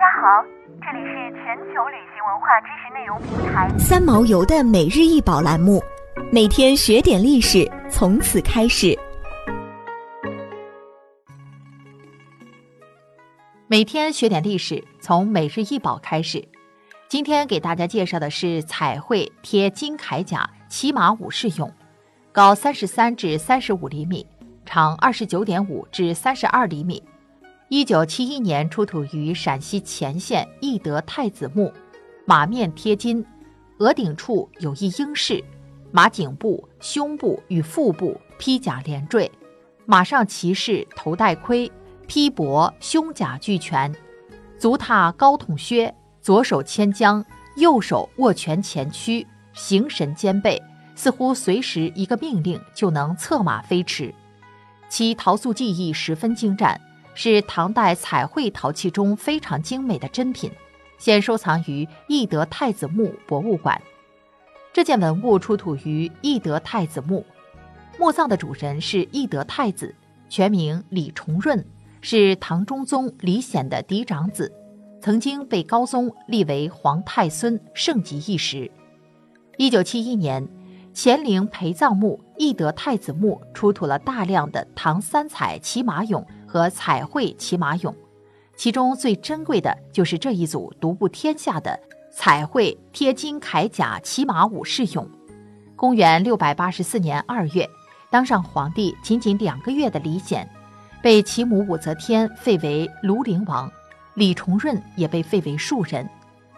[0.00, 0.42] 家好，
[0.80, 5.78] 这里是全球旅行文化知识内容平台三毛游的每日一宝栏目，
[6.32, 8.98] 每天学点历史，从此开始。
[13.66, 16.42] 每天学点历史，从每日一宝开始。
[17.06, 21.70] 今天给大家介绍的是彩绘贴金铠甲骑马武士俑，
[22.32, 24.26] 高三十三至三十五厘米，
[24.64, 27.02] 长二十九点五至三十二厘米。
[27.72, 31.72] 一九七一年出土于陕西乾县懿德太子墓，
[32.24, 33.24] 马面贴金，
[33.78, 35.40] 额顶处有一鹰饰，
[35.92, 39.30] 马颈部、胸部与腹部披甲连缀，
[39.86, 41.70] 马上骑士头戴盔，
[42.08, 43.94] 披帛，胸甲俱全，
[44.58, 50.60] 足踏高筒靴，左手牵缰，右手握拳前屈，形神兼备，
[50.96, 54.12] 似乎随时一个命令就能策马飞驰，
[54.88, 56.80] 其陶塑技艺十分精湛。
[57.14, 60.50] 是唐代彩绘陶器中非常精美的珍品，
[60.98, 63.80] 现收藏于懿德太子墓博物馆。
[64.72, 67.26] 这件文物出土于懿德太子墓，
[67.98, 69.94] 墓葬的主人是懿德太子，
[70.28, 71.64] 全名李重润，
[72.00, 74.52] 是唐中宗李显的嫡长子，
[75.02, 78.70] 曾经被高宗立为皇太孙，盛极一时。
[79.56, 80.48] 一九七一年，
[80.94, 86.24] 乾陵陪葬墓懿德太子墓出土了大量的唐三彩骑马俑。
[86.50, 87.94] 和彩绘骑马俑，
[88.56, 91.78] 其中最珍贵的就是这一组独步天下的
[92.12, 95.06] 彩绘贴金铠甲骑马武士俑。
[95.76, 97.70] 公元六百八十四年二月，
[98.10, 100.48] 当上皇帝仅仅两个月的李显，
[101.00, 103.70] 被其母武则天废为庐陵王，
[104.14, 106.04] 李重润也被废为庶人。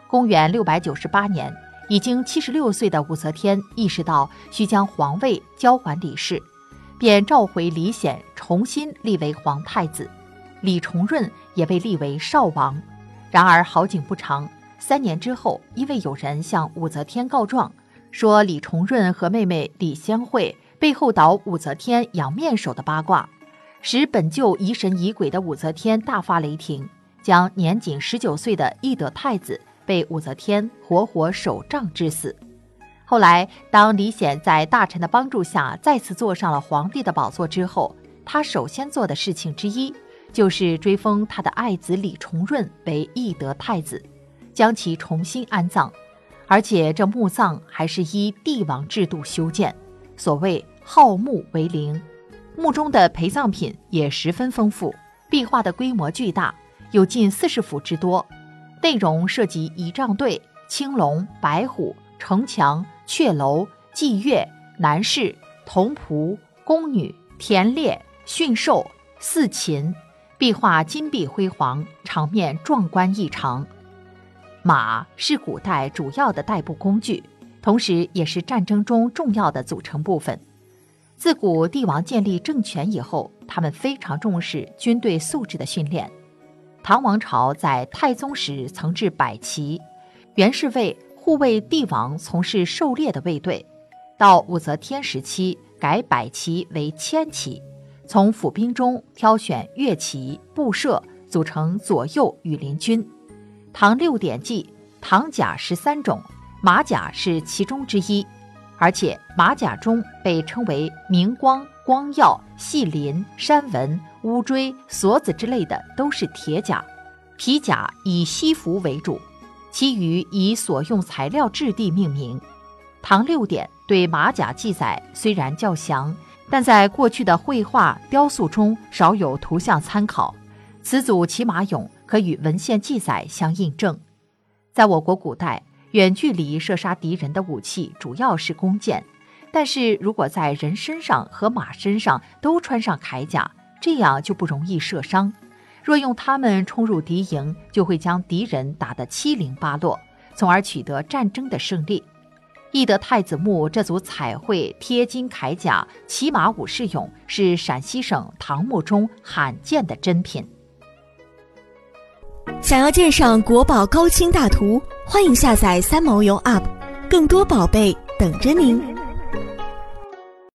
[0.08, 1.54] 公元六百九十八年，
[1.90, 6.42] 已经七十六岁的武则天意识到需将皇位交还李氏。
[7.02, 10.08] 便召回李显，重新立为皇太子，
[10.60, 12.80] 李重润也被立为少王。
[13.28, 17.72] 然而好景不长，三年之后，因为有人向武则天告状，
[18.12, 23.28] 说李重润和妹妹李仙惠背后捣武则天养面首的八卦，
[23.80, 26.88] 使本就疑神疑鬼的武则天大发雷霆，
[27.20, 32.36] 将年仅十九岁的懿德太子被武则天活活手杖致死。
[33.12, 39.94] 后来，当李显在大臣的帮助下再次坐上了皇帝的宝座之后，他首先做的事情之一，
[40.32, 44.02] 就是追封他的爱子李重润为懿德太子，
[44.54, 45.92] 将其重新安葬，
[46.46, 49.76] 而且这墓葬还是依帝王制度修建，
[50.16, 52.00] 所谓好墓为陵。
[52.56, 54.94] 墓中的陪葬品也十分丰富，
[55.28, 56.54] 壁画的规模巨大，
[56.92, 58.24] 有近四十幅之多，
[58.82, 62.82] 内容涉及仪仗队、青龙、白虎、城墙。
[63.12, 64.42] 阙楼、祭月、
[64.78, 65.36] 男士、
[65.66, 66.34] 童仆、
[66.64, 69.94] 宫女、田猎、驯兽、四禽，
[70.38, 73.66] 壁画金碧辉煌，场面壮观异常。
[74.62, 77.22] 马是古代主要的代步工具，
[77.60, 80.40] 同时也是战争中重要的组成部分。
[81.14, 86.10] 自古帝王建立政权以后，他们非常重视军队素质的训练。
[86.82, 89.78] 唐王朝在太宗时曾置百骑，
[90.36, 90.96] 原是为。
[91.24, 93.64] 护卫帝王从事狩猎的卫队，
[94.18, 97.62] 到武则天时期改百骑为千骑，
[98.08, 103.08] 从府兵中挑选乐骑、步射，组成左右羽林军。
[103.72, 104.68] 唐六典记，
[105.00, 106.20] 唐甲十三种，
[106.60, 108.26] 马甲是其中之一，
[108.76, 116.84] 而且马甲中被称为明光、光耀、细鳞、山纹、乌锥、锁子之类的都是铁甲，
[117.36, 119.20] 皮甲以西服为主。
[119.72, 122.40] 其余以所用材料质地命名。
[123.00, 126.14] 唐六典对马甲记载虽然较详，
[126.48, 130.32] 但在过去的绘画雕塑中少有图像参考。
[130.82, 133.98] 此组骑马俑可与文献记载相印证。
[134.72, 135.62] 在我国古代，
[135.92, 139.04] 远距离射杀敌人的武器主要是弓箭，
[139.52, 143.50] 但是如果在人身上和马身上都穿上铠甲，
[143.80, 145.32] 这样就不容易射伤。
[145.82, 149.98] 若用它们冲入敌营，就会将敌人打得七零八落，
[150.34, 152.02] 从而取得战争的胜利。
[152.70, 160.42] 懿德太子墓这组彩绘贴金铠甲骑马武士俑是陕西省唐墓中罕见的珍品。
[162.62, 166.62] 想要鉴赏国宝高清大图，欢迎下载三毛游 App，
[167.10, 168.91] 更多宝贝等着您。